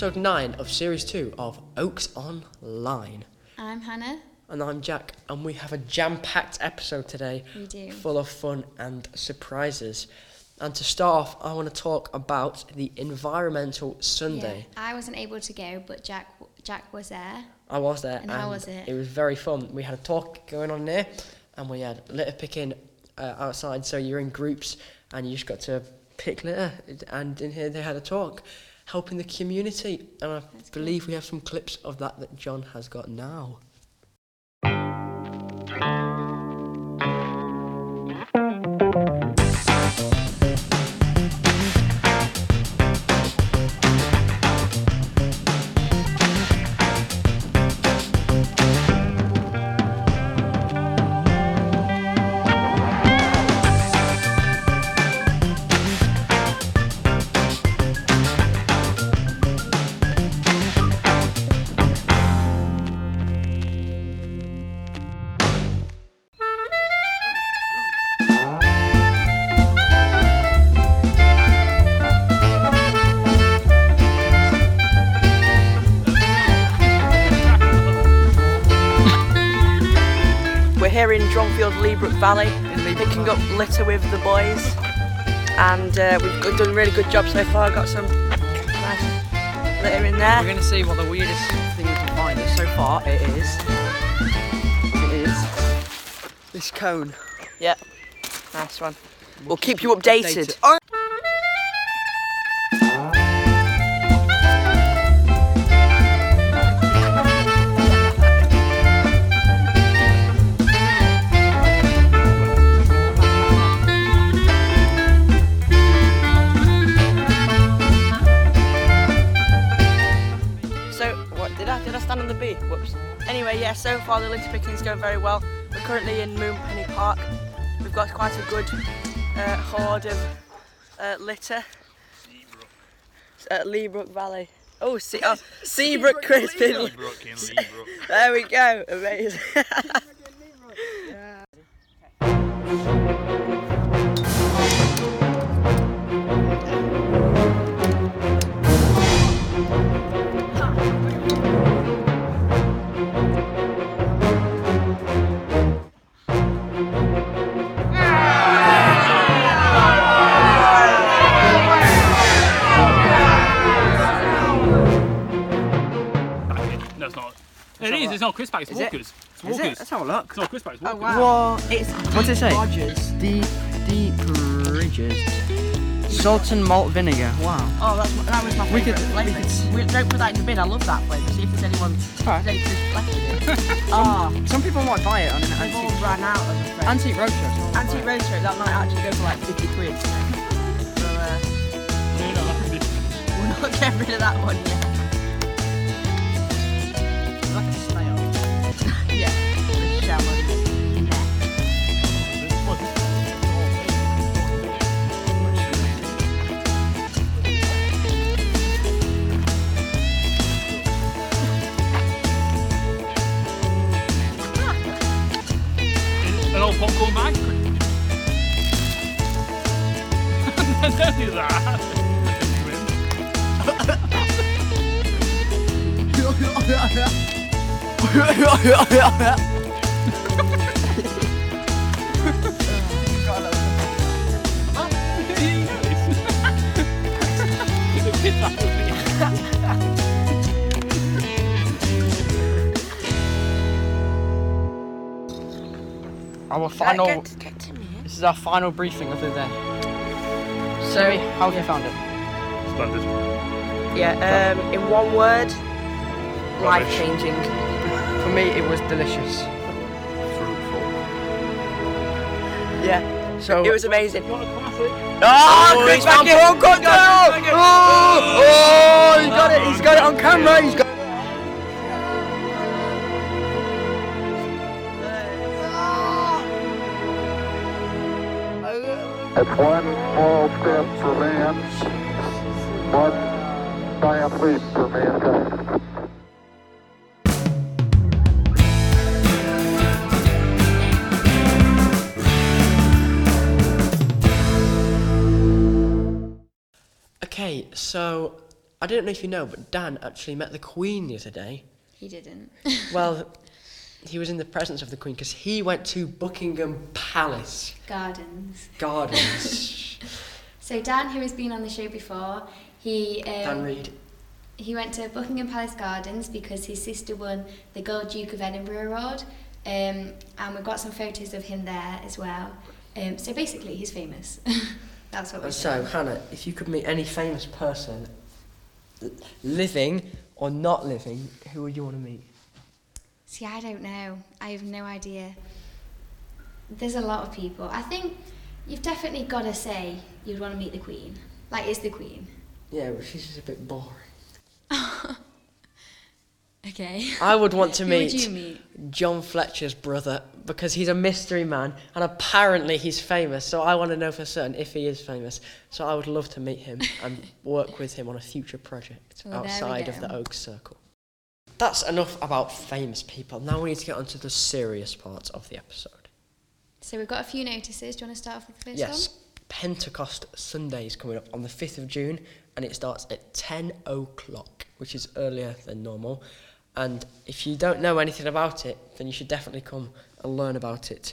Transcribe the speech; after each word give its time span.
and 0.00 0.10
episode 0.10 0.22
9 0.22 0.54
of 0.60 0.70
series 0.70 1.04
2 1.04 1.34
of 1.38 1.60
Oaks 1.76 2.10
Online. 2.14 3.24
I'm 3.58 3.80
Hannah. 3.80 4.20
And 4.48 4.62
I'm 4.62 4.80
Jack, 4.80 5.14
and 5.28 5.44
we 5.44 5.54
have 5.54 5.72
a 5.72 5.78
jam 5.78 6.18
packed 6.18 6.58
episode 6.60 7.08
today 7.08 7.42
We 7.56 7.66
do. 7.66 7.90
full 7.90 8.16
of 8.16 8.28
fun 8.28 8.64
and 8.78 9.08
surprises. 9.16 10.06
And 10.60 10.72
to 10.76 10.84
start 10.84 11.26
off, 11.26 11.44
I 11.44 11.52
want 11.52 11.74
to 11.74 11.82
talk 11.82 12.14
about 12.14 12.64
the 12.76 12.92
Environmental 12.94 13.96
Sunday. 13.98 14.66
Yeah, 14.76 14.84
I 14.84 14.94
wasn't 14.94 15.16
able 15.16 15.40
to 15.40 15.52
go, 15.52 15.82
but 15.84 16.04
Jack 16.04 16.32
Jack 16.62 16.92
was 16.92 17.08
there. 17.08 17.44
I 17.68 17.78
was 17.78 18.02
there, 18.02 18.20
And 18.20 18.30
how 18.30 18.50
was 18.50 18.68
it? 18.68 18.88
It 18.88 18.94
was 18.94 19.08
very 19.08 19.34
fun. 19.34 19.68
We 19.72 19.82
had 19.82 19.94
a 19.94 20.02
talk 20.02 20.48
going 20.48 20.70
on 20.70 20.84
there, 20.84 21.06
and 21.56 21.68
we 21.68 21.80
had 21.80 22.08
litter 22.08 22.32
picking 22.32 22.72
uh, 23.16 23.34
outside. 23.36 23.84
So 23.84 23.96
you're 23.96 24.20
in 24.20 24.28
groups, 24.28 24.76
and 25.12 25.26
you 25.26 25.32
just 25.32 25.46
got 25.46 25.58
to 25.62 25.82
pick 26.18 26.44
litter. 26.44 26.70
And 27.08 27.40
in 27.40 27.50
here 27.50 27.70
they 27.70 27.82
had 27.82 27.96
a 27.96 28.00
talk, 28.00 28.42
helping 28.90 29.18
the 29.18 29.24
community. 29.24 30.08
And 30.22 30.32
I 30.32 30.40
That's 30.40 30.70
cool. 30.70 30.82
believe 30.82 31.06
we 31.06 31.14
have 31.14 31.24
some 31.24 31.40
clips 31.40 31.76
of 31.84 31.98
that 31.98 32.18
that 32.20 32.34
John 32.36 32.62
has 32.74 32.88
got 32.88 33.08
now. 33.08 33.58
Valley, 82.18 82.50
picking 82.96 83.28
up 83.28 83.38
litter 83.56 83.84
with 83.84 84.02
the 84.10 84.18
boys, 84.18 84.74
and 85.56 85.96
uh, 86.00 86.18
we've 86.20 86.58
done 86.58 86.70
a 86.70 86.74
really 86.74 86.90
good 86.90 87.08
job 87.12 87.28
so 87.28 87.44
far. 87.44 87.70
Got 87.70 87.86
some 87.86 88.06
nice 88.06 89.82
litter 89.82 90.04
in 90.04 90.18
there. 90.18 90.40
We're 90.40 90.48
going 90.48 90.56
to 90.56 90.62
see 90.64 90.82
what 90.82 90.96
the 90.96 91.08
weirdest 91.08 91.48
thing 91.76 91.86
we 91.86 91.92
can 91.92 92.16
find 92.16 92.40
is. 92.40 92.56
So 92.56 92.66
far, 92.74 93.06
it 93.06 93.22
is. 93.22 93.56
It 94.94 95.12
is 95.28 96.52
this 96.52 96.72
cone. 96.72 97.14
Yep, 97.60 97.78
nice 98.52 98.80
one. 98.80 98.96
We'll 99.46 99.56
keep 99.56 99.84
you 99.84 99.94
updated. 99.94 100.56
Oh. 100.64 100.77
Picking's 124.50 124.82
going 124.82 124.98
very 124.98 125.18
well. 125.18 125.42
We're 125.70 125.80
currently 125.80 126.20
in 126.20 126.34
Moonpenny 126.34 126.84
Park. 126.94 127.18
We've 127.82 127.92
got 127.92 128.12
quite 128.12 128.32
a 128.38 128.50
good 128.50 128.66
uh, 129.36 129.56
hoard 129.56 130.06
of 130.06 130.18
uh, 130.98 131.16
litter. 131.20 131.64
At 133.50 133.66
Leabrook 133.66 134.12
Valley. 134.12 134.48
Oh, 134.80 134.98
see, 134.98 135.20
oh, 135.22 135.36
Seabrook 135.62 136.22
Crispin. 136.22 136.90
There 138.08 138.32
we 138.32 138.44
go. 138.44 138.84
Amazing. 138.88 139.40
It 167.88 168.02
is. 168.02 168.10
It's 168.12 168.20
not 168.20 168.34
crisp 168.34 168.52
bag. 168.52 168.62
It's 168.62 168.70
Is 168.72 168.78
it? 168.78 168.82
Walkers. 168.84 169.00
It's 169.00 169.38
Is 169.38 169.44
Walkers. 169.44 169.60
it? 169.66 169.78
Let's 169.78 169.90
have 169.90 170.00
a 170.00 170.04
look. 170.04 170.24
It's 170.28 170.36
not 170.36 170.50
crisp 170.50 170.64
bag. 170.66 170.74
It's 170.74 170.82
Oh, 170.84 170.96
Walkers. 170.96 171.00
wow. 171.16 171.52
What? 171.54 171.72
It's 171.72 171.90
what's 172.14 172.28
it 172.28 172.36
say? 172.36 172.52
Rogers. 172.52 172.98
Deep, 173.12 173.44
deep 173.88 174.16
bridges. 174.64 175.18
Salt 176.08 176.50
and 176.52 176.64
malt 176.64 176.90
vinegar. 176.90 177.32
Wow. 177.42 177.58
Oh, 177.80 177.96
that's 177.96 178.14
my, 178.16 178.22
that 178.24 178.42
was 178.44 178.56
my 178.56 178.66
favourite. 178.66 178.98
We 178.98 179.04
favourite 179.04 179.42
could- 179.42 179.50
flavour. 179.52 179.76
We 179.76 179.84
don't 179.84 180.08
put 180.10 180.18
that 180.18 180.30
in 180.34 180.40
the 180.40 180.46
bin. 180.46 180.58
I 180.58 180.64
love 180.64 180.84
that 180.86 181.02
flavour. 181.06 181.32
See 181.32 181.42
if 181.42 181.50
there's 181.52 181.62
anyone 181.64 181.96
Alright. 182.26 182.44
there's 182.44 182.58
any 182.66 182.94
left 182.94 183.12
in 183.14 183.18
it. 183.18 183.84
Ah, 183.92 184.30
Some 184.46 184.62
people 184.62 184.82
might 184.82 185.02
buy 185.04 185.20
it 185.22 185.32
on 185.32 185.42
an 185.42 185.48
they've 185.48 185.74
all 185.74 185.84
antique, 185.88 186.02
run 186.02 186.20
out. 186.20 186.38
I'm 186.40 186.98
antique 186.98 187.14
roadshow. 187.16 187.74
Antique 187.76 188.04
roadshow. 188.04 188.42
That 188.42 188.58
might 188.58 188.68
actually 188.68 189.02
go 189.02 189.12
for 189.12 189.22
like 189.24 189.38
50 189.38 189.66
quid. 189.76 189.96
So 190.98 191.06
uh, 191.08 191.38
Yeah, 192.18 192.34
no, 192.34 192.44
that 192.44 192.58
we'll 193.38 193.48
not 193.48 193.80
get 193.80 193.94
rid 194.00 194.10
of 194.10 194.18
that 194.20 194.36
one 194.44 194.56
yet. 194.56 194.97
Our 246.88 246.94
final. 246.96 247.20
Get, 247.22 247.38
get 247.38 247.58
to 247.60 247.72
me. 247.74 247.86
This 248.02 248.16
is 248.16 248.22
our 248.24 248.34
final 248.34 248.70
briefing 248.70 249.12
of 249.12 249.20
the 249.20 249.28
day. 249.28 249.48
So, 250.94 251.02
how 251.36 251.50
have 251.50 251.54
you 251.54 251.62
found 251.62 251.84
it? 251.84 251.92
Splendid. 252.72 253.02
Yeah. 253.96 254.56
Um, 254.56 254.72
in 254.72 254.88
one 254.88 255.14
word, 255.14 255.48
life 256.64 256.88
changing. 256.96 257.34
For 258.22 258.30
me, 258.30 258.42
it 258.42 258.66
was 258.70 258.80
delicious. 258.88 259.42
Fruitful. 260.36 260.80
Yeah. 262.84 263.38
So 263.40 263.62
It 263.64 263.70
was 263.70 263.84
amazing. 263.84 264.28
What 264.28 264.42
a 264.42 264.46
classic. 264.46 264.90
Oh, 265.20 265.82
Chris 265.84 266.02
Chris 266.02 266.04
Mackie, 266.06 266.24
Mackie, 266.30 267.48
oh, 267.52 267.52
Oh, 267.52 268.40
oh, 268.40 269.20
he's 269.20 269.30
got 269.30 269.52
it, 269.52 269.62
he's 269.68 269.80
got 269.80 269.96
it 269.96 270.02
on 270.02 270.16
camera, 270.16 270.62
he's 270.62 270.74
got 270.74 270.87
It's 279.40 279.48
one 279.50 279.84
small 279.84 280.48
step 280.48 280.84
for 280.98 281.14
man, 281.20 281.54
one 282.92 283.12
giant 284.00 284.42
leap 284.42 284.60
for 284.72 284.88
mankind. 284.88 285.80
Okay, 297.22 297.68
so 297.74 298.40
I 298.82 298.88
don't 298.88 299.04
know 299.04 299.12
if 299.12 299.22
you 299.22 299.28
know, 299.28 299.46
but 299.46 299.70
Dan 299.70 300.00
actually 300.02 300.34
met 300.34 300.50
the 300.50 300.58
Queen 300.58 301.06
the 301.06 301.14
other 301.14 301.30
day. 301.30 301.62
He 301.94 302.08
didn't. 302.08 302.50
Well, 302.92 303.32
he 304.06 304.18
was 304.18 304.30
in 304.30 304.36
the 304.36 304.44
presence 304.44 304.82
of 304.82 304.90
the 304.90 304.96
Queen 304.96 305.14
because 305.14 305.32
he 305.32 305.62
went 305.62 305.84
to 305.86 306.06
Buckingham 306.06 306.88
Palace 306.94 307.74
Gardens. 307.86 308.68
Gardens. 308.78 309.98
So 310.60 310.82
Dan, 310.82 311.08
who 311.08 311.20
has 311.20 311.32
been 311.32 311.50
on 311.50 311.62
the 311.62 311.70
show 311.70 311.88
before, 311.88 312.42
he 312.78 313.22
Dan 313.22 313.56
um, 313.56 313.64
Reed. 313.64 313.88
he 314.58 314.74
went 314.74 314.92
to 314.94 315.08
Buckingham 315.08 315.48
Palace 315.48 315.74
Gardens 315.74 316.28
because 316.28 316.66
his 316.66 316.82
sister 316.82 317.16
won 317.16 317.46
the 317.72 317.80
Gold 317.80 318.10
Duke 318.10 318.34
of 318.34 318.42
Edinburgh 318.42 318.88
Award, 318.88 319.22
um, 319.64 320.12
and 320.36 320.54
we've 320.54 320.64
got 320.64 320.78
some 320.78 320.90
photos 320.90 321.32
of 321.32 321.42
him 321.42 321.64
there 321.64 322.00
as 322.04 322.18
well. 322.18 322.54
Um, 322.98 323.16
so 323.16 323.32
basically, 323.32 323.76
he's 323.76 323.90
famous. 323.90 324.40
That's 325.10 325.32
what 325.32 325.40
we 325.40 325.46
And 325.46 325.54
so, 325.54 325.84
Hannah, 325.84 326.20
if 326.30 326.46
you 326.46 326.52
could 326.52 326.68
meet 326.68 326.84
any 326.84 327.04
famous 327.04 327.46
person, 327.46 328.06
living 329.42 330.02
or 330.36 330.50
not 330.50 330.84
living, 330.84 331.28
who 331.54 331.62
would 331.62 331.74
you 331.78 331.84
want 331.84 331.96
to 331.96 332.02
meet? 332.02 332.20
See, 333.30 333.44
I 333.44 333.60
don't 333.60 333.82
know. 333.82 334.18
I 334.40 334.48
have 334.52 334.62
no 334.62 334.84
idea. 334.84 335.36
There's 336.70 336.94
a 336.94 337.00
lot 337.02 337.28
of 337.28 337.34
people. 337.34 337.68
I 337.70 337.82
think 337.82 338.16
you've 338.66 338.80
definitely 338.80 339.24
got 339.24 339.42
to 339.42 339.52
say 339.52 339.96
you'd 340.24 340.40
want 340.40 340.54
to 340.54 340.58
meet 340.58 340.72
the 340.72 340.78
Queen. 340.78 341.14
Like, 341.50 341.66
it's 341.66 341.80
the 341.80 341.90
Queen. 341.90 342.26
Yeah, 342.70 342.92
but 342.92 343.04
she's 343.04 343.26
just 343.26 343.38
a 343.38 343.42
bit 343.42 343.68
boring. 343.68 343.92
Okay. 346.66 347.08
I 347.22 347.34
would 347.34 347.54
want 347.54 347.72
to 347.74 347.84
Who 347.84 347.90
would 347.90 347.98
meet 347.98 348.14
you 348.14 348.30
meet? 348.30 348.90
John 348.90 349.22
Fletcher's 349.22 349.74
brother 349.74 350.22
because 350.44 350.74
he's 350.74 350.88
a 350.88 350.94
mystery 350.94 351.44
man 351.44 351.72
and 351.94 352.04
apparently 352.04 352.76
he's 352.76 353.00
famous. 353.00 353.44
So 353.44 353.62
I 353.62 353.76
want 353.76 353.90
to 353.92 353.96
know 353.96 354.12
for 354.12 354.24
certain 354.24 354.54
if 354.54 354.74
he 354.74 354.86
is 354.86 355.00
famous. 355.00 355.40
So 355.70 355.86
I 355.86 355.94
would 355.94 356.08
love 356.08 356.28
to 356.30 356.40
meet 356.40 356.58
him 356.58 356.80
and 357.02 357.20
work 357.44 357.78
with 357.78 357.94
him 357.94 358.08
on 358.08 358.16
a 358.16 358.20
future 358.20 358.58
project 358.58 359.22
Well, 359.24 359.34
there 359.34 359.42
we 359.42 359.48
outside 359.48 359.88
of 359.88 360.00
the. 360.00 360.12
Oak 360.12 360.34
Circle. 360.34 360.76
That's 361.58 361.82
enough 361.82 362.20
about 362.22 362.52
famous 362.52 363.02
people. 363.02 363.40
Now 363.40 363.60
we 363.60 363.70
need 363.70 363.78
to 363.78 363.86
get 363.86 363.96
onto 363.96 364.18
the 364.18 364.30
serious 364.30 364.94
part 364.94 365.30
of 365.30 365.48
the 365.48 365.56
episode. 365.56 365.92
So 366.80 366.96
we've 366.96 367.08
got 367.08 367.20
a 367.20 367.24
few 367.24 367.44
notices. 367.44 367.96
Do 367.96 368.04
you 368.04 368.06
want 368.06 368.16
to 368.16 368.22
start 368.22 368.36
off 368.38 368.46
with 368.46 368.58
the 368.58 368.64
first 368.70 368.78
yes, 368.78 369.08
one? 369.08 369.18
Pentecost 369.48 370.26
Sunday 370.36 370.86
is 370.86 370.94
coming 370.94 371.16
up 371.16 371.28
on 371.34 371.42
the 371.42 371.48
5th 371.48 371.78
of 371.78 371.88
June 371.88 372.20
and 372.56 372.64
it 372.64 372.74
starts 372.74 373.06
at 373.10 373.34
10 373.34 373.72
o'clock, 373.86 374.66
which 374.78 374.94
is 374.94 375.08
earlier 375.16 375.54
than 375.66 375.82
normal. 375.82 376.22
And 376.76 377.04
if 377.26 377.46
you 377.46 377.56
don't 377.56 377.80
know 377.80 377.98
anything 377.98 378.26
about 378.26 378.64
it, 378.64 378.78
then 378.96 379.08
you 379.08 379.12
should 379.12 379.28
definitely 379.28 379.62
come 379.62 379.90
and 380.22 380.36
learn 380.36 380.54
about 380.54 380.92
it 380.92 381.12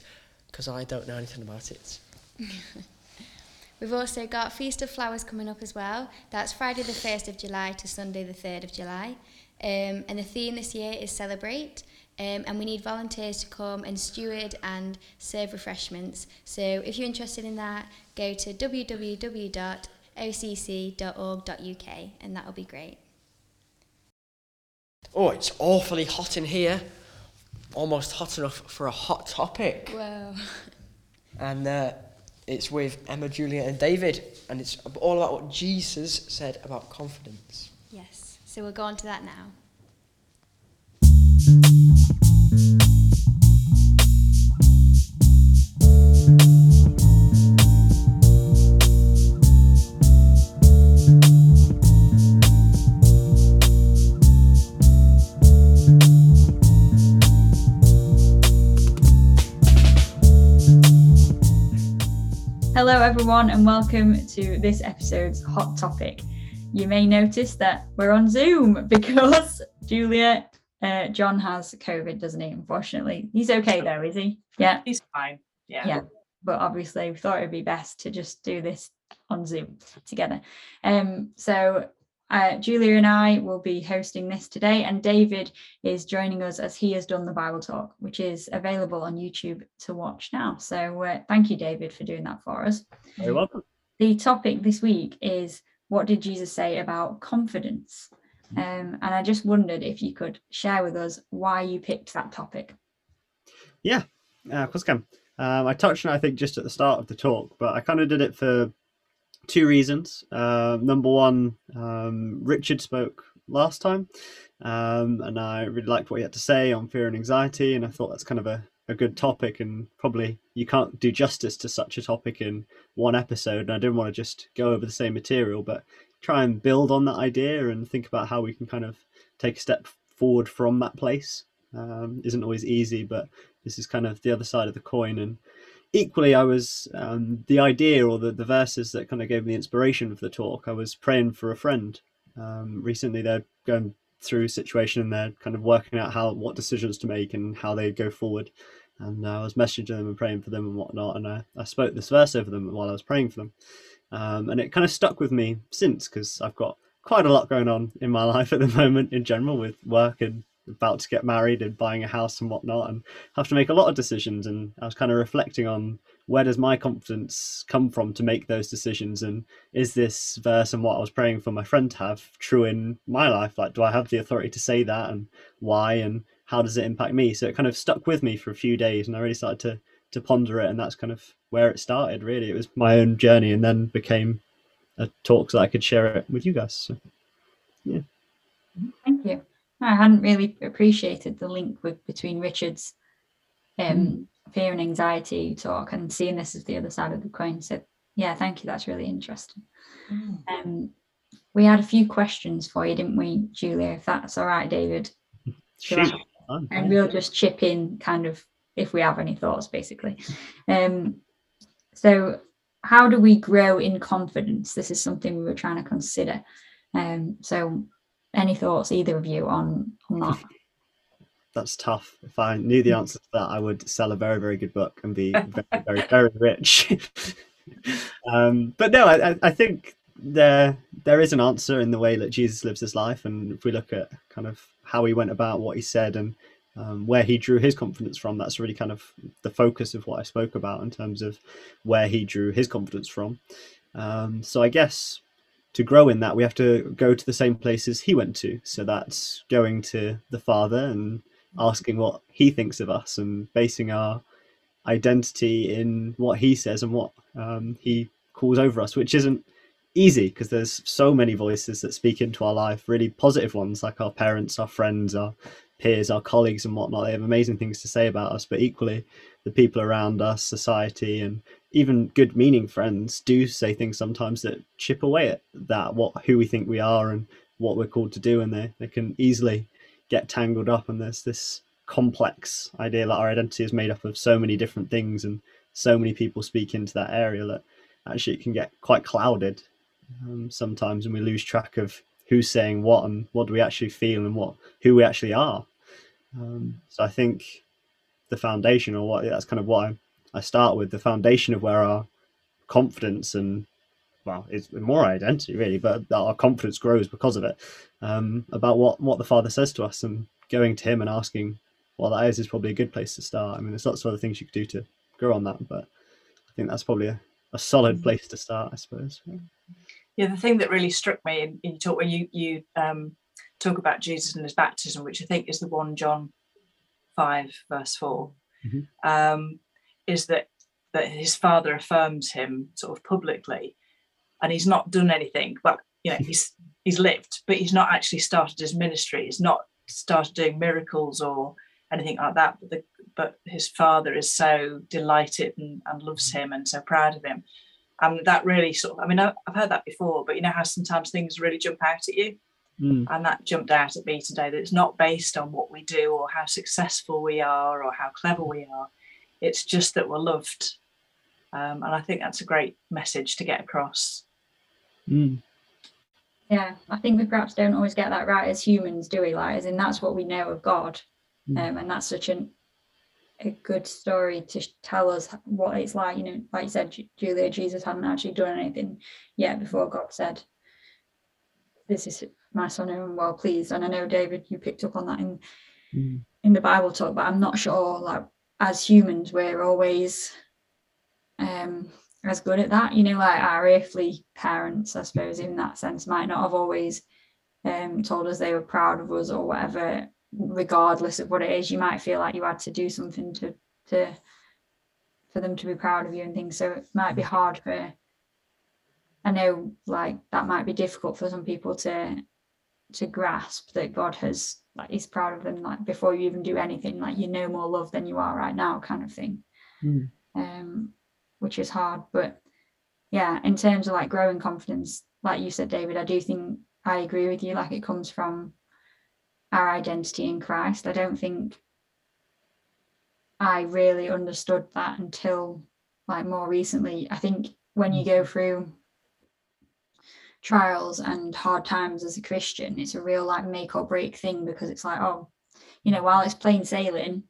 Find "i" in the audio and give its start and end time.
0.67-0.83, 83.07-83.39, 99.13-99.21, 104.83-104.93, 105.67-105.73, 106.15-106.19, 107.73-107.81, 115.39-115.63, 117.85-117.89, 123.71-123.79, 136.33-136.43, 140.67-140.71, 149.39-149.43, 151.27-151.43, 151.57-151.65, 152.89-152.93, 164.81-164.85, 170.95-170.99, 173.83-173.91, 179.15-179.19, 185.63-185.67, 189.81-189.95, 222.37-222.57, 223.49-223.59, 229.05-229.31, 229.31-229.51, 240.19-240.23, 244.61-244.69, 297.03-297.07, 299.89-299.97, 300.33-300.41, 313.57-313.61, 315.85-316.51, 318.73-318.75, 325.21-325.25, 349.03-349.07, 361.95-362.01, 366.89-366.97, 383.83-383.87, 394.95-395.03, 409.25-409.31, 425.95-426.03, 426.83-426.97, 430.87-430.91, 433.39-433.61, 437.11-437.17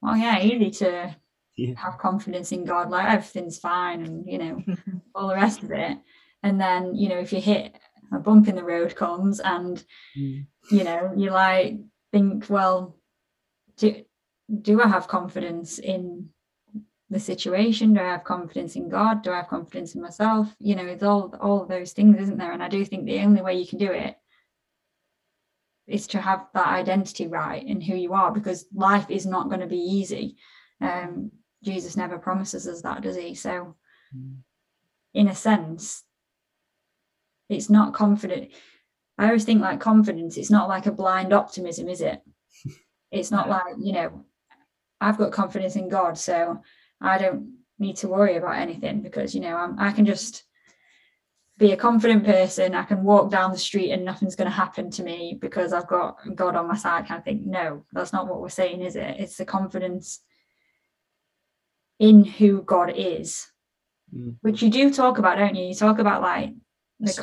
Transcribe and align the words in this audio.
well, 0.00 0.16
yeah, 0.16 0.40
easy 0.40 0.70
to 0.70 1.16
Yeah. 1.56 1.74
have 1.76 1.98
confidence 1.98 2.52
in 2.52 2.64
God, 2.64 2.90
like 2.90 3.08
everything's 3.08 3.58
fine 3.58 4.02
and 4.02 4.24
you 4.26 4.38
know, 4.38 4.62
all 5.14 5.28
the 5.28 5.34
rest 5.34 5.62
of 5.62 5.70
it. 5.72 5.98
And 6.42 6.60
then, 6.60 6.94
you 6.94 7.08
know, 7.08 7.18
if 7.18 7.32
you 7.32 7.40
hit 7.40 7.74
a 8.12 8.18
bump 8.18 8.46
in 8.48 8.56
the 8.56 8.64
road 8.64 8.94
comes 8.94 9.40
and 9.40 9.82
Mm. 10.16 10.46
you 10.70 10.84
know, 10.84 11.12
you 11.16 11.30
like 11.30 11.78
think, 12.12 12.48
well, 12.48 12.96
do 13.76 14.02
do 14.62 14.80
I 14.82 14.88
have 14.88 15.08
confidence 15.08 15.78
in 15.78 16.28
the 17.10 17.20
situation? 17.20 17.94
Do 17.94 18.00
I 18.00 18.04
have 18.12 18.24
confidence 18.24 18.76
in 18.76 18.88
God? 18.88 19.22
Do 19.22 19.30
I 19.32 19.36
have 19.36 19.48
confidence 19.48 19.94
in 19.94 20.02
myself? 20.02 20.54
You 20.58 20.74
know, 20.76 20.84
it's 20.86 21.02
all 21.02 21.34
all 21.40 21.62
of 21.62 21.68
those 21.68 21.92
things, 21.92 22.18
isn't 22.20 22.38
there? 22.38 22.52
And 22.52 22.62
I 22.62 22.68
do 22.68 22.84
think 22.84 23.04
the 23.06 23.20
only 23.20 23.42
way 23.42 23.54
you 23.54 23.66
can 23.66 23.78
do 23.78 23.90
it 23.92 24.16
is 25.86 26.06
to 26.08 26.20
have 26.20 26.46
that 26.54 26.66
identity 26.66 27.28
right 27.28 27.64
in 27.64 27.80
who 27.80 27.94
you 27.94 28.12
are, 28.12 28.32
because 28.32 28.66
life 28.74 29.06
is 29.08 29.24
not 29.26 29.48
going 29.48 29.60
to 29.60 29.66
be 29.66 29.78
easy. 29.78 30.36
Um, 30.80 31.30
Jesus 31.66 31.96
never 31.96 32.16
promises 32.16 32.66
us 32.68 32.80
that, 32.82 33.02
does 33.02 33.16
he? 33.16 33.34
So, 33.34 33.76
Mm. 34.16 34.36
in 35.14 35.26
a 35.28 35.34
sense, 35.34 36.04
it's 37.48 37.68
not 37.68 37.92
confident. 37.92 38.52
I 39.18 39.26
always 39.26 39.44
think 39.44 39.60
like 39.60 39.80
confidence, 39.80 40.36
it's 40.36 40.50
not 40.50 40.68
like 40.68 40.86
a 40.86 40.92
blind 40.92 41.32
optimism, 41.32 41.88
is 41.88 42.00
it? 42.00 42.22
It's 43.12 43.30
not 43.30 43.46
No. 43.48 43.52
like, 43.54 43.74
you 43.78 43.92
know, 43.92 44.24
I've 45.00 45.16
got 45.18 45.32
confidence 45.32 45.76
in 45.76 45.88
God, 45.88 46.18
so 46.18 46.60
I 47.00 47.18
don't 47.18 47.58
need 47.78 47.96
to 47.98 48.08
worry 48.08 48.36
about 48.36 48.56
anything 48.56 49.00
because, 49.02 49.34
you 49.34 49.40
know, 49.40 49.56
I'm, 49.56 49.78
I 49.78 49.92
can 49.92 50.04
just 50.06 50.44
be 51.58 51.72
a 51.72 51.76
confident 51.76 52.24
person. 52.24 52.74
I 52.74 52.82
can 52.84 53.04
walk 53.04 53.30
down 53.30 53.52
the 53.52 53.58
street 53.58 53.90
and 53.92 54.04
nothing's 54.04 54.36
going 54.36 54.50
to 54.50 54.56
happen 54.64 54.90
to 54.90 55.02
me 55.02 55.38
because 55.40 55.72
I've 55.72 55.86
got 55.86 56.18
God 56.34 56.56
on 56.56 56.68
my 56.68 56.76
side 56.76 57.06
kind 57.06 57.18
of 57.18 57.24
thing. 57.24 57.44
No, 57.46 57.84
that's 57.92 58.12
not 58.12 58.26
what 58.28 58.40
we're 58.40 58.48
saying, 58.60 58.82
is 58.82 58.96
it? 58.96 59.16
It's 59.20 59.36
the 59.36 59.44
confidence 59.44 60.20
in 61.98 62.24
who 62.24 62.62
God 62.62 62.92
is, 62.94 63.50
Mm. 64.14 64.36
which 64.42 64.62
you 64.62 64.70
do 64.70 64.92
talk 64.92 65.18
about, 65.18 65.36
don't 65.36 65.56
you? 65.56 65.64
You 65.64 65.74
talk 65.74 65.98
about 65.98 66.22
like 66.22 66.50
the 67.00 67.10
It's 67.10 67.18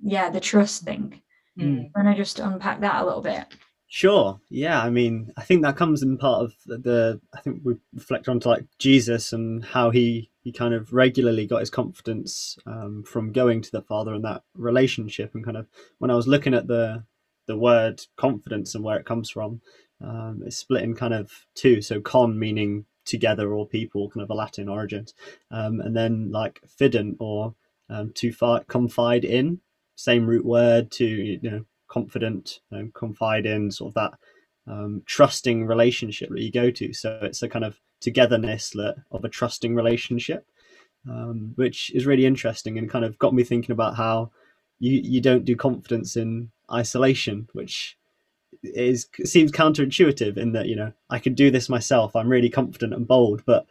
yeah 0.00 0.30
the 0.30 0.38
trust 0.40 0.84
thing. 0.84 1.20
Mm. 1.58 1.90
When 1.94 2.06
I 2.06 2.14
just 2.14 2.38
unpack 2.38 2.80
that 2.80 3.02
a 3.02 3.04
little 3.04 3.22
bit. 3.22 3.46
Sure. 3.88 4.38
Yeah. 4.50 4.82
I 4.82 4.90
mean, 4.90 5.32
I 5.36 5.42
think 5.42 5.62
that 5.62 5.76
comes 5.76 6.02
in 6.02 6.18
part 6.18 6.44
of 6.44 6.54
the, 6.66 6.78
the 6.78 7.20
I 7.34 7.40
think 7.40 7.60
we 7.64 7.76
reflect 7.94 8.28
onto 8.28 8.48
like 8.48 8.64
Jesus 8.78 9.32
and 9.32 9.64
how 9.64 9.90
he 9.90 10.30
he 10.42 10.52
kind 10.52 10.74
of 10.74 10.92
regularly 10.92 11.46
got 11.46 11.60
his 11.60 11.70
confidence 11.70 12.56
um, 12.66 13.02
from 13.04 13.32
going 13.32 13.62
to 13.62 13.70
the 13.72 13.82
Father 13.82 14.14
and 14.14 14.24
that 14.24 14.42
relationship. 14.54 15.34
And 15.34 15.44
kind 15.44 15.56
of 15.56 15.66
when 15.98 16.10
I 16.10 16.14
was 16.14 16.28
looking 16.28 16.54
at 16.54 16.66
the 16.68 17.04
the 17.46 17.56
word 17.58 18.00
confidence 18.16 18.74
and 18.74 18.84
where 18.84 18.98
it 18.98 19.06
comes 19.06 19.30
from, 19.30 19.60
um, 20.00 20.42
it's 20.44 20.56
split 20.56 20.82
in 20.82 20.94
kind 20.94 21.14
of 21.14 21.30
two. 21.54 21.80
So 21.80 22.00
con 22.00 22.38
meaning 22.38 22.84
together 23.06 23.52
or 23.54 23.66
people, 23.66 24.10
kind 24.10 24.24
of 24.24 24.30
a 24.30 24.34
Latin 24.34 24.68
origin, 24.68 25.06
um, 25.50 25.80
and 25.80 25.96
then 25.96 26.30
like 26.32 26.60
fident 26.66 27.16
or 27.20 27.54
um, 27.90 28.12
to 28.14 28.32
fi- 28.32 28.64
confide 28.68 29.24
in, 29.24 29.60
same 29.96 30.26
root 30.26 30.44
word 30.44 30.90
to 30.92 31.06
you 31.06 31.50
know 31.50 31.64
confident 31.88 32.60
and 32.70 32.92
confide 32.94 33.46
in 33.46 33.70
sort 33.70 33.90
of 33.90 33.94
that 33.94 34.18
um, 34.72 35.02
trusting 35.06 35.66
relationship 35.66 36.28
that 36.30 36.42
you 36.42 36.52
go 36.52 36.70
to. 36.70 36.92
So 36.92 37.18
it's 37.22 37.42
a 37.42 37.48
kind 37.48 37.64
of 37.64 37.80
togetherness 38.00 38.74
of 39.10 39.24
a 39.24 39.28
trusting 39.28 39.74
relationship 39.74 40.44
um, 41.08 41.52
which 41.56 41.90
is 41.94 42.06
really 42.06 42.26
interesting 42.26 42.78
and 42.78 42.90
kind 42.90 43.04
of 43.04 43.18
got 43.18 43.34
me 43.34 43.44
thinking 43.44 43.72
about 43.72 43.96
how 43.96 44.30
you 44.78 45.00
you 45.02 45.20
don't 45.20 45.44
do 45.44 45.56
confidence 45.56 46.16
in 46.16 46.50
isolation 46.72 47.48
which 47.52 47.96
is 48.62 49.06
seems 49.24 49.52
counterintuitive 49.52 50.36
in 50.36 50.52
that 50.52 50.66
you 50.66 50.76
know 50.76 50.92
i 51.10 51.18
can 51.18 51.34
do 51.34 51.50
this 51.50 51.68
myself. 51.68 52.14
I'm 52.16 52.28
really 52.28 52.50
confident 52.50 52.94
and 52.94 53.06
bold 53.06 53.42
but 53.46 53.66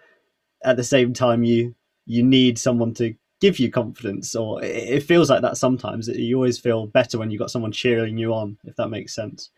at 0.63 0.77
the 0.77 0.83
same 0.83 1.13
time 1.13 1.43
you 1.43 1.75
you 2.05 2.23
need 2.23 2.57
someone 2.57 2.93
to 2.95 3.15
give 3.41 3.59
you 3.59 3.69
confidence 3.69 4.35
or 4.35 4.63
it, 4.63 4.75
it 4.75 5.03
feels 5.03 5.29
like 5.29 5.41
that 5.41 5.57
sometimes. 5.57 6.07
You 6.07 6.35
always 6.35 6.57
feel 6.57 6.87
better 6.87 7.17
when 7.17 7.29
you've 7.29 7.39
got 7.39 7.51
someone 7.51 7.71
cheering 7.71 8.17
you 8.17 8.33
on 8.33 8.57
if 8.63 8.75
that 8.75 8.89
makes 8.89 9.13
sense. 9.13 9.49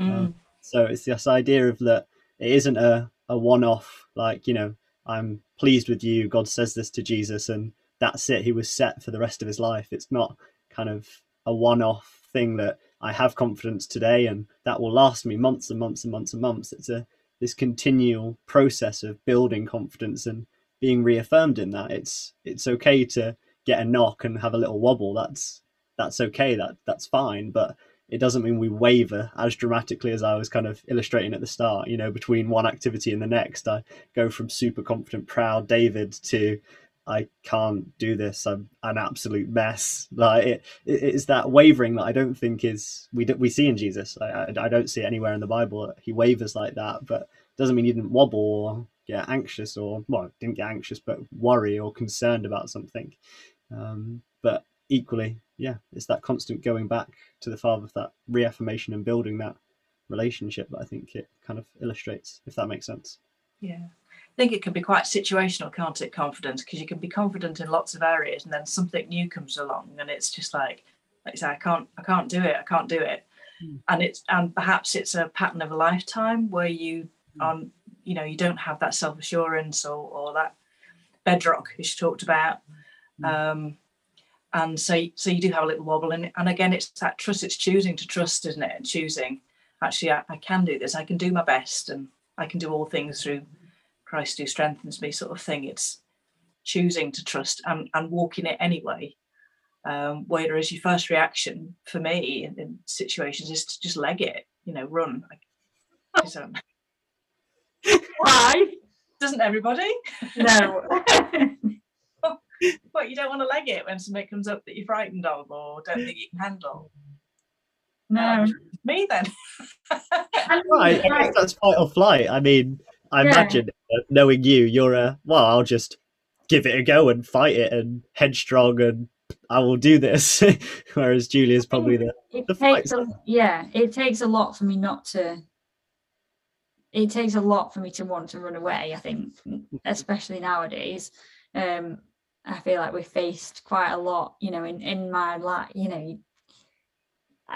Mm. 0.00 0.10
um, 0.10 0.34
so 0.60 0.84
it's 0.84 1.04
this 1.04 1.26
idea 1.26 1.68
of 1.68 1.78
that 1.80 2.06
it 2.38 2.50
isn't 2.50 2.76
a, 2.76 3.10
a 3.28 3.38
one-off 3.38 4.06
like 4.14 4.46
you 4.46 4.52
know 4.52 4.74
i'm 5.06 5.40
pleased 5.58 5.88
with 5.88 6.04
you 6.04 6.28
god 6.28 6.46
says 6.46 6.74
this 6.74 6.90
to 6.90 7.02
jesus 7.02 7.48
and 7.48 7.72
that's 7.98 8.28
it 8.30 8.42
he 8.42 8.52
was 8.52 8.70
set 8.70 9.02
for 9.02 9.10
the 9.10 9.18
rest 9.18 9.42
of 9.42 9.48
his 9.48 9.60
life. 9.60 9.88
It's 9.90 10.10
not 10.10 10.36
kind 10.70 10.88
of 10.88 11.08
a 11.44 11.54
one-off 11.54 12.28
thing 12.32 12.56
that 12.56 12.78
i 13.00 13.12
have 13.12 13.34
confidence 13.34 13.86
today 13.86 14.26
and 14.26 14.46
that 14.64 14.80
will 14.80 14.92
last 14.92 15.24
me 15.24 15.36
months 15.36 15.70
and 15.70 15.78
months 15.78 16.04
and 16.04 16.10
months 16.10 16.32
and 16.32 16.42
months. 16.42 16.72
It's 16.72 16.88
a 16.88 17.06
this 17.40 17.54
continual 17.54 18.38
process 18.46 19.02
of 19.02 19.24
building 19.24 19.66
confidence 19.66 20.26
and 20.26 20.46
being 20.80 21.02
reaffirmed 21.02 21.58
in 21.58 21.70
that. 21.70 21.90
It's 21.90 22.34
it's 22.44 22.66
okay 22.66 23.04
to 23.06 23.36
get 23.64 23.80
a 23.80 23.84
knock 23.84 24.24
and 24.24 24.40
have 24.40 24.54
a 24.54 24.58
little 24.58 24.80
wobble. 24.80 25.14
That's 25.14 25.62
that's 25.96 26.20
okay. 26.20 26.56
That 26.56 26.76
that's 26.86 27.06
fine. 27.06 27.50
But 27.50 27.76
it 28.08 28.18
doesn't 28.18 28.42
mean 28.42 28.58
we 28.58 28.68
waver 28.68 29.30
as 29.36 29.56
dramatically 29.56 30.12
as 30.12 30.22
I 30.22 30.36
was 30.36 30.48
kind 30.48 30.66
of 30.66 30.82
illustrating 30.88 31.34
at 31.34 31.40
the 31.40 31.46
start. 31.46 31.88
You 31.88 31.96
know, 31.96 32.10
between 32.10 32.48
one 32.48 32.66
activity 32.66 33.12
and 33.12 33.20
the 33.20 33.26
next, 33.26 33.66
I 33.66 33.82
go 34.14 34.30
from 34.30 34.48
super 34.48 34.82
confident, 34.82 35.26
proud 35.26 35.66
David 35.66 36.12
to 36.24 36.60
I 37.06 37.28
can't 37.44 37.96
do 37.98 38.16
this. 38.16 38.46
I'm 38.46 38.68
an 38.82 38.98
absolute 38.98 39.48
mess. 39.48 40.08
Like 40.14 40.44
it, 40.44 40.64
it 40.84 41.02
it's 41.02 41.26
that 41.26 41.50
wavering 41.50 41.96
that 41.96 42.04
I 42.04 42.12
don't 42.12 42.34
think 42.34 42.64
is 42.64 43.08
we 43.12 43.24
do, 43.24 43.34
we 43.36 43.48
see 43.48 43.68
in 43.68 43.76
Jesus. 43.76 44.18
I, 44.20 44.24
I, 44.26 44.46
I 44.58 44.68
don't 44.68 44.90
see 44.90 45.02
it 45.02 45.06
anywhere 45.06 45.34
in 45.34 45.40
the 45.40 45.46
Bible. 45.46 45.86
That 45.86 45.96
he 46.02 46.12
wavers 46.12 46.56
like 46.56 46.74
that, 46.74 47.06
but 47.06 47.28
doesn't 47.56 47.76
mean 47.76 47.84
he 47.84 47.92
didn't 47.92 48.12
wobble 48.12 48.38
or 48.40 48.86
get 49.06 49.28
anxious 49.28 49.76
or 49.76 50.04
well, 50.08 50.30
didn't 50.40 50.56
get 50.56 50.68
anxious, 50.68 50.98
but 50.98 51.18
worry 51.32 51.78
or 51.78 51.92
concerned 51.92 52.44
about 52.44 52.70
something. 52.70 53.14
Um, 53.70 54.22
but 54.42 54.64
equally, 54.88 55.38
yeah, 55.58 55.76
it's 55.92 56.06
that 56.06 56.22
constant 56.22 56.62
going 56.62 56.88
back 56.88 57.08
to 57.40 57.50
the 57.50 57.56
father, 57.56 57.88
that 57.94 58.12
reaffirmation 58.28 58.94
and 58.94 59.04
building 59.04 59.38
that 59.38 59.56
relationship 60.08 60.68
that 60.70 60.80
I 60.80 60.84
think 60.84 61.14
it 61.14 61.28
kind 61.46 61.58
of 61.58 61.66
illustrates, 61.80 62.40
if 62.46 62.54
that 62.56 62.68
makes 62.68 62.86
sense. 62.86 63.18
Yeah. 63.60 63.86
I 64.36 64.42
think 64.42 64.52
it 64.52 64.62
can 64.62 64.74
be 64.74 64.82
quite 64.82 65.04
situational, 65.04 65.72
can't 65.72 66.00
it? 66.02 66.12
Confidence, 66.12 66.62
because 66.62 66.78
you 66.78 66.86
can 66.86 66.98
be 66.98 67.08
confident 67.08 67.60
in 67.60 67.70
lots 67.70 67.94
of 67.94 68.02
areas, 68.02 68.44
and 68.44 68.52
then 68.52 68.66
something 68.66 69.08
new 69.08 69.30
comes 69.30 69.56
along, 69.56 69.90
and 69.98 70.10
it's 70.10 70.30
just 70.30 70.52
like, 70.52 70.84
like 71.24 71.34
you 71.34 71.38
say, 71.38 71.48
I 71.48 71.54
can't, 71.54 71.88
I 71.96 72.02
can't 72.02 72.28
do 72.28 72.42
it, 72.42 72.54
I 72.54 72.62
can't 72.62 72.88
do 72.88 72.98
it, 72.98 73.24
hmm. 73.62 73.76
and 73.88 74.02
it's, 74.02 74.22
and 74.28 74.54
perhaps 74.54 74.94
it's 74.94 75.14
a 75.14 75.28
pattern 75.28 75.62
of 75.62 75.72
a 75.72 75.76
lifetime 75.76 76.50
where 76.50 76.66
you, 76.66 77.08
hmm. 77.34 77.42
on, 77.42 77.70
you 78.04 78.14
know, 78.14 78.24
you 78.24 78.36
don't 78.36 78.58
have 78.58 78.78
that 78.80 78.94
self 78.94 79.18
assurance 79.18 79.86
or, 79.86 79.96
or 79.96 80.34
that 80.34 80.54
bedrock 81.24 81.68
as 81.78 81.88
you 81.88 82.06
talked 82.06 82.22
about, 82.22 82.58
hmm. 83.18 83.24
um, 83.24 83.76
and 84.52 84.78
so, 84.78 85.02
so 85.14 85.30
you 85.30 85.40
do 85.40 85.50
have 85.50 85.64
a 85.64 85.66
little 85.66 85.84
wobble, 85.84 86.10
and 86.10 86.30
and 86.36 86.48
again, 86.48 86.74
it's 86.74 86.90
that 87.00 87.16
trust. 87.16 87.42
It's 87.42 87.56
choosing 87.56 87.96
to 87.96 88.06
trust, 88.06 88.44
isn't 88.44 88.62
it? 88.62 88.72
And 88.76 88.86
choosing, 88.86 89.40
actually, 89.82 90.12
I, 90.12 90.24
I 90.28 90.36
can 90.36 90.66
do 90.66 90.78
this. 90.78 90.94
I 90.94 91.04
can 91.04 91.16
do 91.16 91.32
my 91.32 91.42
best, 91.42 91.88
and 91.88 92.08
I 92.36 92.44
can 92.44 92.58
do 92.58 92.70
all 92.70 92.84
things 92.84 93.22
through 93.22 93.42
Christ 94.06 94.38
who 94.38 94.46
strengthens 94.46 95.02
me 95.02 95.12
sort 95.12 95.32
of 95.32 95.40
thing. 95.40 95.64
It's 95.64 96.00
choosing 96.64 97.12
to 97.12 97.24
trust 97.24 97.62
and, 97.66 97.88
and 97.94 98.10
walking 98.10 98.46
it 98.46 98.56
anyway. 98.60 99.14
Um, 99.84 100.24
whereas 100.26 100.72
your 100.72 100.80
first 100.80 101.10
reaction 101.10 101.76
for 101.84 102.00
me 102.00 102.44
in, 102.44 102.58
in 102.58 102.78
situations 102.86 103.50
is 103.50 103.64
to 103.64 103.80
just 103.80 103.96
leg 103.96 104.20
it, 104.20 104.44
you 104.64 104.74
know, 104.74 104.84
run. 104.84 105.22
I, 106.16 106.22
I 106.24 107.98
Why? 108.18 108.66
Doesn't 109.20 109.40
everybody? 109.40 109.90
No. 110.36 110.82
But 112.92 113.10
you 113.10 113.16
don't 113.16 113.28
want 113.28 113.42
to 113.42 113.46
leg 113.46 113.68
it 113.68 113.84
when 113.84 113.98
something 113.98 114.26
comes 114.28 114.48
up 114.48 114.64
that 114.64 114.76
you're 114.76 114.86
frightened 114.86 115.26
of 115.26 115.50
or 115.50 115.82
don't 115.84 115.96
think 115.96 116.16
you 116.16 116.28
can 116.30 116.38
handle. 116.38 116.90
no. 118.08 118.46
Me 118.84 119.06
then. 119.10 119.26
Right, 120.70 121.04
I 121.04 121.22
guess 121.24 121.34
that's 121.34 121.52
fight 121.54 121.76
or 121.76 121.90
flight. 121.90 122.30
I 122.30 122.40
mean, 122.40 122.78
I 123.12 123.24
Yeah. 123.24 123.30
imagine 123.32 123.70
uh, 123.92 124.00
knowing 124.10 124.42
you, 124.44 124.64
you're 124.64 124.94
a 124.94 125.18
well. 125.24 125.44
I'll 125.44 125.62
just 125.62 125.98
give 126.48 126.66
it 126.66 126.78
a 126.78 126.82
go 126.82 127.08
and 127.08 127.26
fight 127.26 127.56
it 127.56 127.72
and 127.72 128.02
headstrong 128.12 128.80
and 128.80 129.08
I 129.50 129.58
will 129.58 129.76
do 129.76 129.98
this. 129.98 130.42
Whereas 130.94 131.28
Julia's 131.28 131.66
probably 131.66 131.96
the 131.96 132.12
it 132.32 132.46
the 132.46 132.54
takes 132.54 132.92
a, 132.92 133.06
yeah 133.24 133.66
it 133.72 133.92
takes 133.92 134.20
a 134.20 134.26
lot 134.26 134.56
for 134.56 134.64
me 134.64 134.76
not 134.76 135.04
to 135.06 135.42
it 136.92 137.10
takes 137.10 137.34
a 137.34 137.40
lot 137.40 137.72
for 137.72 137.80
me 137.80 137.90
to 137.90 138.04
want 138.04 138.30
to 138.30 138.40
run 138.40 138.56
away 138.56 138.92
i 138.94 138.98
think 138.98 139.34
especially 139.84 140.40
nowadays 140.40 141.12
um 141.54 141.98
i 142.44 142.58
feel 142.60 142.80
like 142.80 142.92
we're 142.92 143.02
faced 143.02 143.62
quite 143.64 143.92
a 143.92 143.96
lot 143.96 144.36
you 144.40 144.50
know 144.50 144.64
in 144.64 144.80
in 144.80 145.10
my 145.10 145.36
life 145.36 145.70
you 145.74 145.88
know 145.88 146.18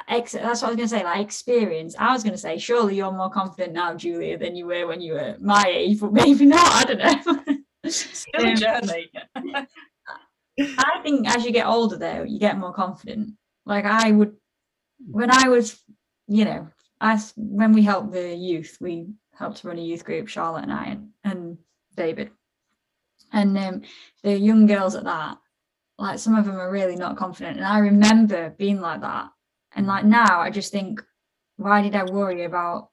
Ex- 0.09 0.33
that's 0.33 0.63
what 0.63 0.69
I 0.69 0.71
was 0.71 0.77
going 0.77 0.89
to 0.89 0.89
say. 0.89 1.05
Like 1.05 1.21
experience, 1.25 1.97
I 1.99 2.13
was 2.13 2.23
going 2.23 2.33
to 2.35 2.39
say, 2.39 2.59
surely 2.59 2.97
you're 2.97 3.11
more 3.11 3.31
confident 3.31 3.73
now, 3.73 3.95
Julia, 3.95 4.39
than 4.39 4.55
you 4.55 4.67
were 4.67 4.87
when 4.87 5.01
you 5.01 5.15
were 5.15 5.37
my 5.41 5.65
age, 5.67 5.99
but 6.01 6.13
maybe 6.13 6.47
not. 6.47 6.61
I 6.73 6.85
don't 6.85 7.47
know. 7.47 7.91
Still 7.91 8.45
a 8.45 8.51
Um, 8.51 8.57
journey. 8.57 9.11
I 10.59 11.01
think 11.03 11.29
as 11.29 11.45
you 11.45 11.53
get 11.53 11.67
older, 11.67 11.97
though, 11.97 12.23
you 12.23 12.39
get 12.39 12.59
more 12.59 12.73
confident. 12.73 13.35
Like 13.67 13.85
I 13.85 14.13
would, 14.13 14.37
when 15.11 15.31
I 15.31 15.49
was, 15.49 15.81
you 16.29 16.45
know, 16.45 16.69
as 17.01 17.33
when 17.37 17.73
we 17.73 17.83
helped 17.83 18.13
the 18.13 18.35
youth, 18.35 18.77
we 18.81 19.09
helped 19.35 19.65
run 19.65 19.79
a 19.79 19.83
youth 19.83 20.05
group, 20.05 20.29
Charlotte 20.29 20.65
and 20.65 20.73
I, 20.73 20.85
and, 20.85 21.09
and 21.25 21.59
David, 21.97 22.31
and 23.33 23.57
um, 23.57 23.83
the 24.23 24.39
young 24.39 24.67
girls 24.67 24.95
at 24.95 25.05
that, 25.05 25.39
like 25.99 26.19
some 26.19 26.37
of 26.37 26.45
them 26.45 26.57
are 26.59 26.71
really 26.71 26.97
not 26.97 27.17
confident, 27.17 27.57
and 27.57 27.67
I 27.67 27.79
remember 27.79 28.51
being 28.51 28.81
like 28.81 29.01
that, 29.01 29.31
and 29.75 29.87
like 29.87 30.05
now, 30.05 30.41
I 30.41 30.51
just 30.51 30.73
think, 30.73 31.03
why 31.57 31.83
did 31.83 31.95
I 31.95 32.05
worry 32.05 32.45
about 32.45 32.91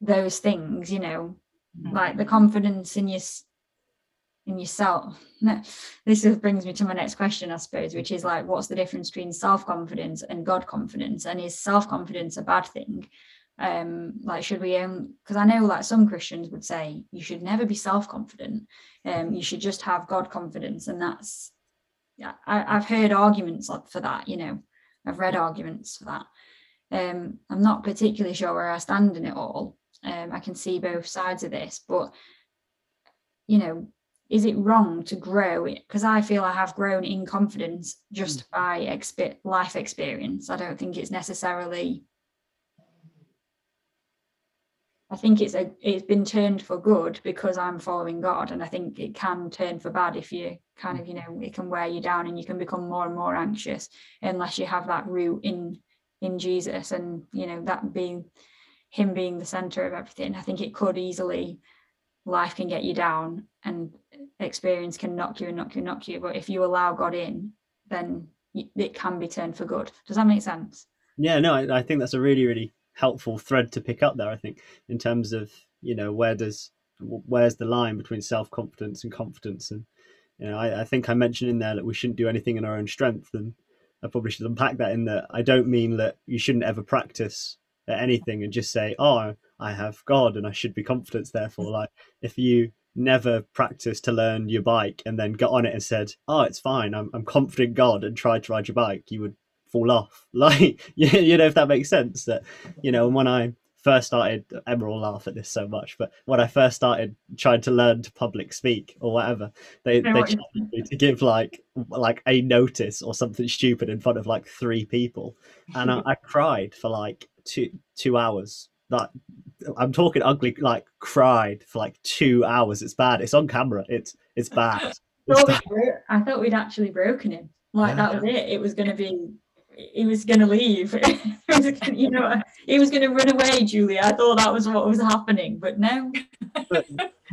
those 0.00 0.38
things? 0.38 0.92
You 0.92 1.00
know, 1.00 1.36
like 1.92 2.16
the 2.16 2.24
confidence 2.24 2.96
in 2.96 3.08
your 3.08 3.20
in 4.48 4.58
yourself. 4.58 5.22
This 6.04 6.24
brings 6.36 6.64
me 6.64 6.72
to 6.72 6.84
my 6.84 6.94
next 6.94 7.14
question, 7.14 7.52
I 7.52 7.58
suppose, 7.58 7.94
which 7.94 8.10
is 8.10 8.24
like, 8.24 8.46
what's 8.46 8.66
the 8.66 8.74
difference 8.74 9.10
between 9.10 9.32
self 9.32 9.66
confidence 9.66 10.22
and 10.22 10.44
God 10.44 10.66
confidence? 10.66 11.26
And 11.26 11.40
is 11.40 11.58
self 11.58 11.88
confidence 11.88 12.36
a 12.36 12.42
bad 12.42 12.66
thing? 12.66 13.08
Um, 13.58 14.14
like, 14.22 14.44
should 14.44 14.60
we 14.60 14.76
own? 14.76 15.14
Because 15.22 15.36
I 15.36 15.44
know, 15.44 15.64
like, 15.64 15.84
some 15.84 16.08
Christians 16.08 16.48
would 16.48 16.64
say 16.64 17.04
you 17.12 17.22
should 17.22 17.42
never 17.42 17.66
be 17.66 17.74
self 17.74 18.08
confident. 18.08 18.66
Um, 19.04 19.32
you 19.32 19.42
should 19.42 19.60
just 19.60 19.82
have 19.82 20.08
God 20.08 20.30
confidence, 20.30 20.88
and 20.88 21.00
that's 21.00 21.52
yeah. 22.16 22.32
I, 22.46 22.76
I've 22.76 22.86
heard 22.86 23.12
arguments 23.12 23.70
for 23.90 24.00
that. 24.00 24.28
You 24.28 24.36
know, 24.38 24.62
I've 25.06 25.18
read 25.18 25.36
arguments 25.36 25.96
for 25.96 26.04
that. 26.06 26.26
Um, 26.90 27.38
I'm 27.50 27.62
not 27.62 27.84
particularly 27.84 28.34
sure 28.34 28.54
where 28.54 28.70
I 28.70 28.78
stand 28.78 29.16
in 29.16 29.26
it 29.26 29.36
all. 29.36 29.76
Um, 30.02 30.30
I 30.32 30.40
can 30.40 30.54
see 30.54 30.78
both 30.78 31.06
sides 31.06 31.42
of 31.42 31.50
this, 31.50 31.80
but 31.86 32.12
you 33.46 33.58
know, 33.58 33.88
is 34.30 34.44
it 34.44 34.56
wrong 34.56 35.02
to 35.04 35.16
grow? 35.16 35.64
Because 35.64 36.04
I 36.04 36.20
feel 36.20 36.44
I 36.44 36.52
have 36.52 36.74
grown 36.74 37.04
in 37.04 37.24
confidence 37.24 37.96
just 38.12 38.50
by 38.50 39.00
life 39.42 39.76
experience. 39.76 40.50
I 40.50 40.56
don't 40.56 40.78
think 40.78 40.96
it's 40.96 41.10
necessarily 41.10 42.04
I 45.10 45.16
think 45.16 45.40
it's 45.40 45.54
a 45.54 45.70
it's 45.80 46.04
been 46.04 46.24
turned 46.24 46.60
for 46.60 46.78
good 46.78 47.20
because 47.22 47.56
I'm 47.56 47.78
following 47.78 48.20
God, 48.20 48.50
and 48.50 48.62
I 48.62 48.66
think 48.66 48.98
it 48.98 49.14
can 49.14 49.48
turn 49.50 49.78
for 49.78 49.90
bad 49.90 50.16
if 50.16 50.32
you 50.32 50.58
kind 50.76 51.00
of 51.00 51.06
you 51.06 51.14
know 51.14 51.40
it 51.42 51.54
can 51.54 51.70
wear 51.70 51.86
you 51.86 52.00
down 52.00 52.26
and 52.26 52.38
you 52.38 52.44
can 52.44 52.58
become 52.58 52.88
more 52.88 53.06
and 53.06 53.14
more 53.14 53.34
anxious 53.34 53.88
unless 54.20 54.58
you 54.58 54.66
have 54.66 54.86
that 54.88 55.06
root 55.06 55.40
in 55.44 55.78
in 56.20 56.38
Jesus 56.38 56.92
and 56.92 57.22
you 57.32 57.46
know 57.46 57.62
that 57.62 57.92
being 57.92 58.24
him 58.90 59.14
being 59.14 59.38
the 59.38 59.44
center 59.44 59.86
of 59.86 59.94
everything. 59.94 60.34
I 60.34 60.42
think 60.42 60.60
it 60.60 60.74
could 60.74 60.98
easily 60.98 61.58
life 62.26 62.56
can 62.56 62.68
get 62.68 62.84
you 62.84 62.92
down 62.92 63.44
and 63.64 63.94
experience 64.40 64.98
can 64.98 65.16
knock 65.16 65.40
you 65.40 65.48
and 65.48 65.56
knock 65.56 65.74
you 65.74 65.78
and 65.78 65.86
knock 65.86 66.08
you. 66.08 66.20
But 66.20 66.36
if 66.36 66.50
you 66.50 66.64
allow 66.64 66.92
God 66.92 67.14
in, 67.14 67.52
then 67.88 68.28
it 68.54 68.94
can 68.94 69.18
be 69.18 69.28
turned 69.28 69.56
for 69.56 69.64
good. 69.64 69.90
Does 70.06 70.16
that 70.16 70.26
make 70.26 70.42
sense? 70.42 70.86
Yeah, 71.16 71.38
no, 71.38 71.54
I, 71.54 71.78
I 71.78 71.82
think 71.82 72.00
that's 72.00 72.14
a 72.14 72.20
really 72.20 72.46
really 72.46 72.74
helpful 72.98 73.38
thread 73.38 73.70
to 73.72 73.80
pick 73.80 74.02
up 74.02 74.16
there. 74.16 74.28
I 74.28 74.36
think 74.36 74.60
in 74.88 74.98
terms 74.98 75.32
of 75.32 75.52
you 75.80 75.94
know 75.94 76.12
where 76.12 76.34
does 76.34 76.70
where's 77.00 77.56
the 77.56 77.64
line 77.64 77.96
between 77.96 78.20
self 78.20 78.50
confidence 78.50 79.04
and 79.04 79.12
confidence, 79.12 79.70
and 79.70 79.84
you 80.38 80.46
know 80.46 80.58
I, 80.58 80.82
I 80.82 80.84
think 80.84 81.08
I 81.08 81.14
mentioned 81.14 81.50
in 81.50 81.58
there 81.58 81.76
that 81.76 81.84
we 81.84 81.94
shouldn't 81.94 82.18
do 82.18 82.28
anything 82.28 82.56
in 82.56 82.64
our 82.64 82.76
own 82.76 82.86
strength, 82.86 83.30
and 83.34 83.54
I 84.02 84.08
probably 84.08 84.30
should 84.30 84.46
unpack 84.46 84.78
that 84.78 84.92
in 84.92 85.04
that 85.06 85.26
I 85.30 85.42
don't 85.42 85.68
mean 85.68 85.96
that 85.98 86.16
you 86.26 86.38
shouldn't 86.38 86.64
ever 86.64 86.82
practice 86.82 87.56
at 87.88 88.00
anything 88.00 88.42
and 88.44 88.52
just 88.52 88.70
say, 88.72 88.94
oh, 88.98 89.34
I 89.60 89.72
have 89.72 90.04
God 90.04 90.36
and 90.36 90.46
I 90.46 90.52
should 90.52 90.74
be 90.74 90.82
confident. 90.82 91.30
Therefore, 91.32 91.70
like 91.70 91.90
if 92.20 92.36
you 92.36 92.72
never 92.94 93.42
practiced 93.54 94.04
to 94.04 94.12
learn 94.12 94.48
your 94.48 94.62
bike 94.62 95.02
and 95.06 95.18
then 95.18 95.32
got 95.32 95.52
on 95.52 95.64
it 95.64 95.72
and 95.72 95.82
said, 95.82 96.12
oh, 96.26 96.42
it's 96.42 96.58
fine, 96.58 96.94
I'm, 96.94 97.10
I'm 97.14 97.24
confident 97.24 97.74
God 97.74 98.04
and 98.04 98.16
tried 98.16 98.44
to 98.44 98.52
ride 98.52 98.68
your 98.68 98.74
bike, 98.74 99.04
you 99.10 99.20
would 99.22 99.36
fall 99.70 99.90
off. 99.90 100.26
Like, 100.32 100.92
you 100.94 101.36
know, 101.36 101.46
if 101.46 101.54
that 101.54 101.68
makes 101.68 101.88
sense. 101.88 102.24
That, 102.26 102.42
you 102.82 102.92
know, 102.92 103.08
when 103.08 103.26
I 103.26 103.54
first 103.82 104.08
started, 104.08 104.44
Emma 104.66 104.86
will 104.86 105.00
laugh 105.00 105.26
at 105.26 105.34
this 105.34 105.48
so 105.48 105.66
much, 105.66 105.96
but 105.98 106.12
when 106.26 106.40
I 106.40 106.46
first 106.46 106.76
started 106.76 107.16
trying 107.36 107.60
to 107.62 107.70
learn 107.70 108.02
to 108.02 108.12
public 108.12 108.52
speak 108.52 108.96
or 109.00 109.12
whatever, 109.12 109.50
they, 109.84 110.00
they 110.00 110.12
challenged 110.12 110.72
me 110.72 110.82
to 110.82 110.96
give 110.96 111.22
like 111.22 111.62
like 111.88 112.22
a 112.26 112.42
notice 112.42 113.02
or 113.02 113.14
something 113.14 113.48
stupid 113.48 113.88
in 113.88 114.00
front 114.00 114.18
of 114.18 114.26
like 114.26 114.46
three 114.46 114.84
people. 114.84 115.36
And 115.74 115.90
I, 115.90 116.02
I 116.06 116.14
cried 116.14 116.74
for 116.74 116.90
like 116.90 117.28
two 117.44 117.70
two 117.96 118.16
hours. 118.16 118.68
Like 118.90 119.08
I'm 119.76 119.92
talking 119.92 120.22
ugly, 120.22 120.54
like 120.58 120.86
cried 120.98 121.64
for 121.64 121.78
like 121.78 122.00
two 122.02 122.44
hours. 122.44 122.82
It's 122.82 122.94
bad. 122.94 123.20
It's 123.20 123.34
on 123.34 123.48
camera. 123.48 123.84
It's 123.88 124.16
it's 124.36 124.48
bad. 124.48 124.92
It's 125.30 125.44
bad. 125.44 125.60
I 126.08 126.20
thought 126.20 126.40
we'd 126.40 126.54
actually 126.54 126.88
broken 126.88 127.32
him. 127.32 127.50
Like 127.74 127.96
that 127.96 128.14
was 128.14 128.24
it. 128.24 128.48
It 128.48 128.58
was 128.58 128.72
going 128.72 128.88
to 128.88 128.94
be 128.94 129.28
he 129.78 130.06
was 130.06 130.24
going 130.24 130.40
to 130.40 130.46
leave. 130.46 130.92
you 131.92 132.10
know, 132.10 132.42
he 132.66 132.78
was 132.78 132.90
going 132.90 133.02
to 133.02 133.08
run 133.08 133.30
away, 133.30 133.64
Julia. 133.64 134.00
I 134.02 134.12
thought 134.12 134.38
that 134.38 134.52
was 134.52 134.68
what 134.68 134.86
was 134.86 135.00
happening, 135.00 135.58
but 135.58 135.78
no. 135.78 136.12
but, 136.68 136.86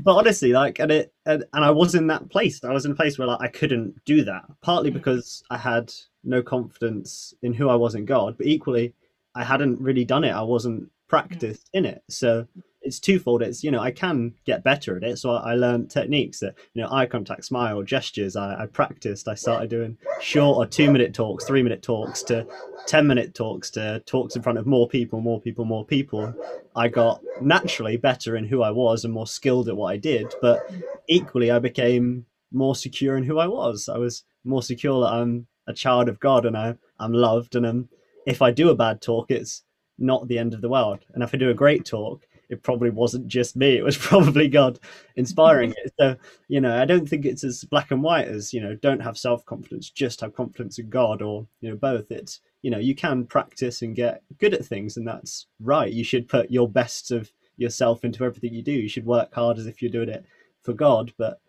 but 0.03 0.15
honestly, 0.15 0.51
like, 0.51 0.79
and 0.79 0.91
it, 0.91 1.13
and, 1.25 1.43
and 1.53 1.65
I 1.65 1.71
was 1.71 1.95
in 1.95 2.08
that 2.08 2.29
place. 2.29 2.63
I 2.63 2.71
was 2.71 2.86
in 2.86 2.91
a 2.91 2.95
place 2.95 3.17
where 3.17 3.27
like 3.27 3.41
I 3.41 3.47
couldn't 3.47 4.03
do 4.05 4.23
that. 4.25 4.43
Partly 4.62 4.91
mm. 4.91 4.93
because 4.93 5.43
I 5.49 5.58
had 5.58 5.91
no 6.23 6.43
confidence 6.43 7.34
in 7.41 7.53
who 7.53 7.69
I 7.69 7.75
was 7.75 7.95
in 7.95 8.05
God, 8.05 8.38
but 8.38 8.45
equally, 8.45 8.93
I 9.34 9.43
hadn't 9.43 9.81
really 9.81 10.05
done 10.05 10.23
it. 10.23 10.31
I 10.31 10.43
wasn't 10.43 10.84
mm. 10.84 10.89
practiced 11.08 11.69
in 11.73 11.86
it. 11.86 12.03
So 12.10 12.47
it's 12.86 13.00
twofold. 13.00 13.41
It's 13.41 13.63
you 13.63 13.71
know 13.71 13.80
I 13.80 13.91
can 13.91 14.34
get 14.45 14.63
better 14.63 14.95
at 14.95 15.04
it, 15.04 15.17
so 15.17 15.32
I, 15.32 15.52
I 15.52 15.56
learned 15.56 15.89
techniques 15.89 16.39
that 16.39 16.56
you 16.74 16.82
know 16.82 16.89
eye 16.91 17.06
contact, 17.08 17.45
smile, 17.45 17.82
gestures. 17.84 18.36
I, 18.36 18.63
I 18.63 18.65
practiced. 18.67 19.28
I 19.28 19.36
started 19.36 19.69
doing 19.69 19.98
short 20.21 20.58
or 20.58 20.65
two 20.65 20.91
minute 20.91 21.13
talks, 21.13 21.45
three 21.45 21.63
minute 21.63 21.82
talks 21.82 22.24
to 22.24 22.48
ten 22.86 23.08
minute 23.08 23.34
talks 23.34 23.69
to 23.71 24.02
talks 24.06 24.36
in 24.36 24.41
front 24.41 24.60
of 24.60 24.65
more 24.65 24.88
people, 24.88 25.19
more 25.19 25.41
people, 25.41 25.65
more 25.65 25.86
people. 25.86 26.34
I 26.76 26.88
got 26.88 27.21
naturally 27.41 27.98
better 27.98 28.36
in 28.36 28.45
who 28.45 28.62
I 28.62 28.71
was 28.71 29.04
and 29.04 29.13
more 29.13 29.28
skilled 29.28 29.67
at 29.67 29.76
what 29.76 29.91
I 29.91 29.98
did, 29.98 30.34
but 30.41 30.71
equally 31.08 31.52
I 31.52 31.60
became 31.60 32.26
more 32.52 32.76
secure 32.76 33.17
in 33.17 33.24
who 33.24 33.39
I 33.39 33.48
was. 33.48 33.89
I 33.89 33.98
was 33.98 34.24
more 34.43 34.63
secure 34.63 35.02
that 35.02 35.13
I'm 35.13 35.48
a 35.67 35.74
child 35.74 36.08
of 36.10 36.19
God 36.19 36.45
and 36.45 36.56
I, 36.56 36.76
I'm 37.00 37.13
loved 37.13 37.56
and 37.56 37.65
I'm, 37.65 37.89
if 38.26 38.41
I 38.41 38.52
do 38.52 38.69
a 38.69 38.76
bad 38.76 39.02
talk, 39.02 39.32
it's 39.32 39.63
not 39.98 40.28
the 40.28 40.38
end 40.38 40.54
of 40.54 40.62
the 40.62 40.69
world. 40.69 41.00
And 41.13 41.24
if 41.24 41.34
I 41.34 41.38
do 41.38 41.50
a 41.50 41.56
great 41.56 41.86
talk, 41.86 42.28
it 42.49 42.63
probably 42.63 42.89
wasn't 42.89 43.27
just 43.27 43.55
me. 43.55 43.77
It 43.77 43.84
was 43.84 43.97
probably 44.12 44.47
God 44.47 44.79
inspiring 45.15 45.73
it. 45.84 45.93
So, 45.99 46.15
you 46.47 46.62
know, 46.62 46.79
I 46.79 46.86
don't 46.86 47.08
think 47.08 47.25
it's 47.25 47.43
as 47.43 47.63
black 47.63 47.91
and 47.91 48.03
white 48.03 48.27
as, 48.27 48.53
you 48.53 48.62
know, 48.62 48.75
don't 48.75 49.01
have 49.01 49.17
self 49.17 49.45
confidence, 49.45 49.89
just 49.89 50.21
have 50.21 50.36
confidence 50.36 50.79
in 50.79 50.89
God 50.89 51.21
or, 51.21 51.47
you 51.62 51.69
know, 51.69 51.75
both. 51.75 52.12
It's, 52.12 52.41
you 52.62 52.71
know, 52.71 52.79
you 52.79 52.95
can 52.95 53.25
practice 53.25 53.81
and 53.81 53.95
get 53.95 54.23
good 54.39 54.53
at 54.53 54.65
things, 54.65 54.97
and 54.97 55.08
that's 55.08 55.47
right. 55.60 55.91
You 55.91 56.03
should 56.03 56.27
put 56.27 56.51
your 56.51 56.69
best 56.69 57.12
of 57.12 57.31
yourself 57.58 58.03
into 58.03 58.23
everything 58.23 58.53
you 58.53 58.63
do. 58.63 58.71
You 58.71 58.89
should 58.89 59.05
work 59.05 59.34
hard 59.34 59.58
as 59.58 59.67
if 59.67 59.81
you're 59.81 59.91
doing 59.91 60.10
it 60.10 60.25
for 60.63 60.73
God. 60.73 61.13
But 61.17 61.39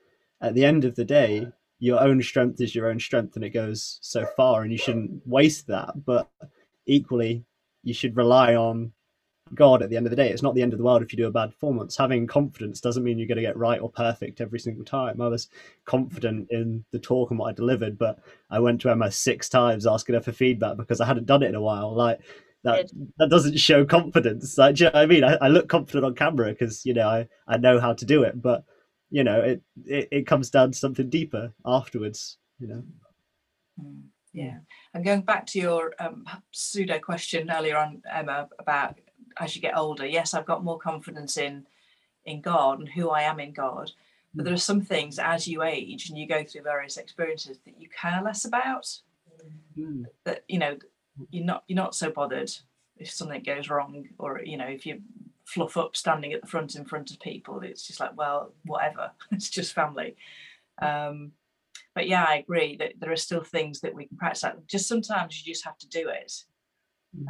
at 0.41 0.55
the 0.55 0.65
end 0.65 0.85
of 0.85 0.95
the 0.95 1.05
day, 1.05 1.49
your 1.79 2.01
own 2.01 2.23
strength 2.23 2.61
is 2.61 2.75
your 2.75 2.89
own 2.89 3.01
strength 3.01 3.37
and 3.37 3.45
it 3.45 3.51
goes 3.51 3.99
so 4.03 4.27
far, 4.37 4.63
and 4.63 4.73
you 4.73 4.79
shouldn't 4.79 5.23
waste 5.27 5.67
that. 5.69 6.05
But 6.05 6.29
equally, 6.87 7.45
you 7.83 7.95
should 7.95 8.17
rely 8.17 8.55
on 8.55 8.93
God 9.55 9.83
at 9.83 9.91
the 9.91 9.97
end 9.97 10.07
of 10.07 10.11
the 10.11 10.17
day. 10.17 10.31
It's 10.31 10.43
not 10.43 10.55
the 10.55 10.63
end 10.63 10.73
of 10.73 10.79
the 10.79 10.85
world 10.85 11.03
if 11.03 11.13
you 11.13 11.17
do 11.17 11.27
a 11.27 11.31
bad 11.31 11.51
performance. 11.51 11.97
Having 11.97 12.27
confidence 12.27 12.81
doesn't 12.81 13.05
mean 13.05 13.19
you're 13.19 13.29
going 13.29 13.37
to 13.37 13.43
get 13.43 13.57
right 13.57 13.81
or 13.81 13.91
perfect 13.91 14.41
every 14.41 14.59
single 14.59 14.85
time. 14.85 15.21
I 15.21 15.29
was 15.29 15.49
confident 15.85 16.49
in 16.51 16.85
the 16.91 16.99
talk 16.99 17.31
and 17.31 17.39
what 17.39 17.51
I 17.51 17.53
delivered, 17.53 17.97
but 17.97 18.19
I 18.51 18.59
went 18.59 18.81
to 18.83 18.91
Emma 18.91 19.11
six 19.11 19.49
times 19.49 19.87
asking 19.87 20.17
her 20.17 20.21
for 20.21 20.33
feedback 20.33 20.77
because 20.77 21.01
I 21.01 21.07
hadn't 21.07 21.27
done 21.27 21.43
it 21.43 21.49
in 21.49 21.55
a 21.55 21.61
while. 21.61 21.95
Like 21.95 22.21
that, 22.65 22.91
that 23.19 23.31
doesn't 23.31 23.59
show 23.59 23.85
confidence. 23.85 24.59
Like, 24.59 24.81
you 24.81 24.87
know 24.87 24.93
I 24.95 25.07
mean? 25.07 25.23
I, 25.23 25.35
I, 25.35 25.49
look 25.49 25.69
confident 25.69 26.05
on 26.05 26.15
camera 26.15 26.51
because 26.51 26.85
you 26.85 26.95
know 26.95 27.09
I, 27.09 27.29
I 27.47 27.57
know 27.57 27.79
how 27.79 27.93
to 27.93 28.05
do 28.05 28.25
it, 28.25 28.43
but 28.43 28.65
you 29.11 29.23
know 29.23 29.41
it, 29.41 29.63
it 29.85 30.09
it 30.11 30.27
comes 30.27 30.51
down 30.51 30.73
to 30.73 30.79
something 30.79 31.09
deeper 31.09 31.53
afterwards. 31.65 32.39
You 32.59 32.67
know. 32.67 32.83
Hmm, 33.81 34.01
yeah, 34.33 34.59
and 34.95 35.05
going 35.05 35.23
back 35.23 35.47
to 35.47 35.61
your 35.61 35.95
um, 36.01 36.25
pseudo 36.51 36.99
question 36.99 37.51
earlier 37.51 37.77
on, 37.77 38.03
Emma, 38.11 38.49
about 38.59 38.99
as 39.39 39.55
you 39.55 39.63
get 39.63 39.77
older, 39.77 40.07
yes, 40.07 40.35
I've 40.35 40.47
got 40.47 40.65
more 40.65 40.79
confidence 40.79 41.37
in 41.37 41.67
in 42.25 42.41
God 42.41 42.81
and 42.81 42.89
who 42.89 43.11
I 43.11 43.23
am 43.23 43.39
in 43.41 43.53
God. 43.53 43.93
But 44.35 44.45
there 44.45 44.55
are 44.55 44.59
some 44.59 44.83
things 44.83 45.19
as 45.19 45.49
you 45.49 45.63
age 45.63 46.09
and 46.09 46.19
you 46.19 46.27
go 46.27 46.45
through 46.45 46.63
various 46.63 46.99
experiences 46.99 47.59
that 47.65 47.81
you 47.81 47.89
care 47.89 48.21
less 48.23 48.45
about. 48.45 48.87
Mm. 49.79 50.05
That 50.25 50.45
you 50.49 50.59
know, 50.59 50.77
you're 51.31 51.45
not 51.45 51.65
you're 51.69 51.77
not 51.77 51.95
so 51.95 52.11
bothered 52.11 52.51
if 52.99 53.11
something 53.11 53.43
goes 53.43 53.69
wrong 53.69 54.09
or 54.19 54.41
you 54.43 54.57
know 54.57 54.67
if 54.67 54.87
you 54.87 55.01
fluff 55.45 55.77
up 55.77 55.97
standing 55.97 56.33
at 56.33 56.43
the 56.43 56.47
front 56.47 56.75
in 56.75 56.85
front 56.85 57.11
of 57.11 57.21
people. 57.21 57.61
It's 57.61 57.87
just 57.87 58.01
like 58.01 58.17
well, 58.17 58.53
whatever. 58.65 59.13
it's 59.31 59.49
just 59.49 59.75
family. 59.75 60.17
Um, 60.83 61.33
but 61.95 62.09
yeah, 62.09 62.25
I 62.29 62.37
agree 62.37 62.77
that 62.77 62.95
there 63.01 63.13
are 63.13 63.17
still 63.17 63.43
things 63.43 63.81
that 63.81 63.95
we 63.95 64.07
can 64.07 64.19
practice. 64.19 64.43
Like 64.43 64.67
just 64.67 64.87
sometimes 64.87 65.39
you 65.39 65.51
just 65.51 65.65
have 65.65 65.79
to 65.79 65.89
do 65.89 66.09
it. 66.09 66.45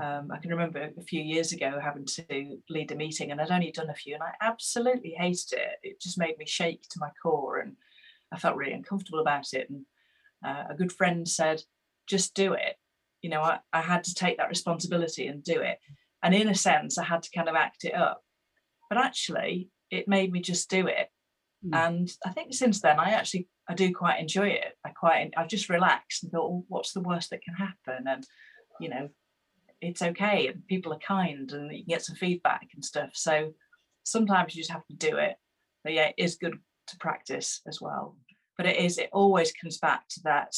Um, 0.02 0.30
I 0.32 0.38
can 0.38 0.50
remember 0.50 0.90
a 0.98 1.02
few 1.02 1.22
years 1.22 1.52
ago 1.52 1.78
having 1.82 2.06
to 2.06 2.58
lead 2.68 2.90
a 2.90 2.96
meeting, 2.96 3.30
and 3.30 3.40
I'd 3.40 3.50
only 3.50 3.70
done 3.70 3.90
a 3.90 3.94
few, 3.94 4.14
and 4.14 4.22
I 4.22 4.32
absolutely 4.40 5.14
hated 5.16 5.52
it. 5.52 5.78
It 5.82 6.00
just 6.00 6.18
made 6.18 6.38
me 6.38 6.46
shake 6.46 6.82
to 6.90 6.98
my 7.00 7.10
core, 7.22 7.58
and 7.58 7.76
I 8.32 8.38
felt 8.38 8.56
really 8.56 8.72
uncomfortable 8.72 9.20
about 9.20 9.52
it. 9.52 9.70
And 9.70 9.84
uh, 10.44 10.64
a 10.70 10.74
good 10.74 10.92
friend 10.92 11.28
said, 11.28 11.62
"Just 12.06 12.34
do 12.34 12.52
it." 12.54 12.76
You 13.22 13.30
know, 13.30 13.42
I, 13.42 13.60
I 13.72 13.80
had 13.80 14.04
to 14.04 14.14
take 14.14 14.38
that 14.38 14.48
responsibility 14.48 15.26
and 15.26 15.42
do 15.42 15.60
it. 15.60 15.78
And 16.22 16.34
in 16.34 16.48
a 16.48 16.54
sense, 16.54 16.98
I 16.98 17.04
had 17.04 17.22
to 17.22 17.30
kind 17.30 17.48
of 17.48 17.54
act 17.54 17.84
it 17.84 17.94
up. 17.94 18.22
But 18.88 18.98
actually, 18.98 19.70
it 19.90 20.08
made 20.08 20.32
me 20.32 20.40
just 20.40 20.68
do 20.68 20.86
it. 20.86 21.08
Mm. 21.64 21.86
And 21.86 22.12
I 22.24 22.30
think 22.30 22.54
since 22.54 22.80
then, 22.80 22.98
I 22.98 23.10
actually 23.10 23.48
I 23.68 23.74
do 23.74 23.92
quite 23.92 24.20
enjoy 24.20 24.48
it. 24.48 24.76
I 24.84 24.90
quite 24.90 25.32
I've 25.36 25.48
just 25.48 25.68
relaxed 25.68 26.22
and 26.22 26.32
thought, 26.32 26.50
well, 26.50 26.64
what's 26.68 26.92
the 26.92 27.00
worst 27.00 27.30
that 27.30 27.42
can 27.42 27.54
happen? 27.54 28.06
And 28.08 28.26
you 28.80 28.88
know, 28.88 29.08
it's 29.80 30.02
okay 30.02 30.46
and 30.48 30.66
people 30.66 30.92
are 30.92 30.98
kind 30.98 31.52
and 31.52 31.70
you 31.72 31.84
can 31.84 31.94
get 31.94 32.04
some 32.04 32.16
feedback 32.16 32.68
and 32.74 32.84
stuff. 32.84 33.10
So 33.14 33.52
sometimes 34.04 34.54
you 34.54 34.62
just 34.62 34.72
have 34.72 34.86
to 34.86 34.96
do 34.96 35.16
it. 35.16 35.36
But 35.84 35.92
yeah 35.92 36.08
it 36.08 36.14
is 36.18 36.36
good 36.36 36.58
to 36.88 36.96
practice 36.98 37.60
as 37.66 37.80
well. 37.80 38.16
But 38.56 38.66
it 38.66 38.76
is 38.76 38.98
it 38.98 39.10
always 39.12 39.52
comes 39.52 39.78
back 39.78 40.08
to 40.10 40.20
that 40.24 40.54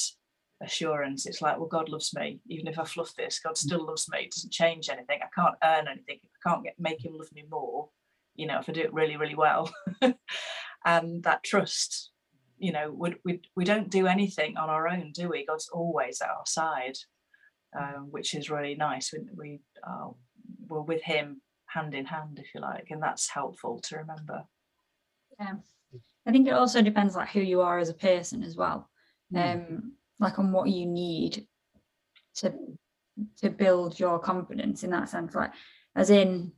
assurance. 0.62 1.26
It's 1.26 1.42
like 1.42 1.58
well 1.58 1.68
god 1.68 1.88
loves 1.88 2.14
me. 2.14 2.40
Even 2.48 2.68
if 2.68 2.78
i 2.78 2.84
fluff 2.84 3.14
this 3.16 3.40
god 3.40 3.54
mm. 3.54 3.58
still 3.58 3.86
loves 3.86 4.08
me. 4.10 4.20
It 4.20 4.32
doesn't 4.32 4.52
change 4.52 4.88
anything. 4.88 5.20
I 5.22 5.40
can't 5.40 5.56
earn 5.62 5.88
anything. 5.88 6.20
I 6.24 6.48
can't 6.48 6.64
get 6.64 6.74
make 6.78 7.04
him 7.04 7.14
love 7.14 7.32
me 7.32 7.44
more 7.50 7.88
you 8.34 8.46
know 8.46 8.60
if 8.60 8.68
i 8.68 8.72
do 8.72 8.82
it 8.82 8.94
really 8.94 9.16
really 9.16 9.34
well. 9.34 9.72
And 10.84 11.22
that 11.24 11.42
trust 11.42 12.12
you 12.58 12.72
know 12.72 12.90
we, 12.90 13.14
we, 13.24 13.40
we 13.56 13.64
don't 13.64 13.90
do 13.90 14.06
anything 14.06 14.56
on 14.56 14.70
our 14.70 14.88
own 14.88 15.12
do 15.12 15.28
we? 15.28 15.44
God's 15.44 15.68
always 15.72 16.20
at 16.20 16.30
our 16.30 16.46
side 16.46 16.96
um, 17.76 18.08
which 18.10 18.34
is 18.34 18.50
really 18.50 18.74
nice. 18.74 19.12
We, 19.12 19.20
we 19.34 19.60
uh, 19.86 20.08
were 20.68 20.82
with 20.82 21.02
him 21.02 21.40
hand 21.66 21.94
in 21.94 22.06
hand, 22.06 22.38
if 22.38 22.54
you 22.54 22.60
like, 22.60 22.88
and 22.90 23.02
that's 23.02 23.28
helpful 23.28 23.80
to 23.84 23.96
remember. 23.98 24.44
Yeah, 25.38 25.54
I 26.26 26.32
think 26.32 26.48
it 26.48 26.52
also 26.52 26.82
depends 26.82 27.16
like 27.16 27.28
who 27.30 27.40
you 27.40 27.60
are 27.60 27.78
as 27.78 27.88
a 27.88 27.94
person 27.94 28.42
as 28.42 28.56
well, 28.56 28.88
mm. 29.32 29.54
um, 29.54 29.92
like 30.18 30.38
on 30.38 30.52
what 30.52 30.68
you 30.68 30.86
need 30.86 31.46
to 32.36 32.54
to 33.40 33.50
build 33.50 33.98
your 33.98 34.18
confidence 34.18 34.84
in 34.84 34.90
that 34.90 35.08
sense. 35.08 35.34
Like, 35.34 35.52
as 35.96 36.10
in, 36.10 36.52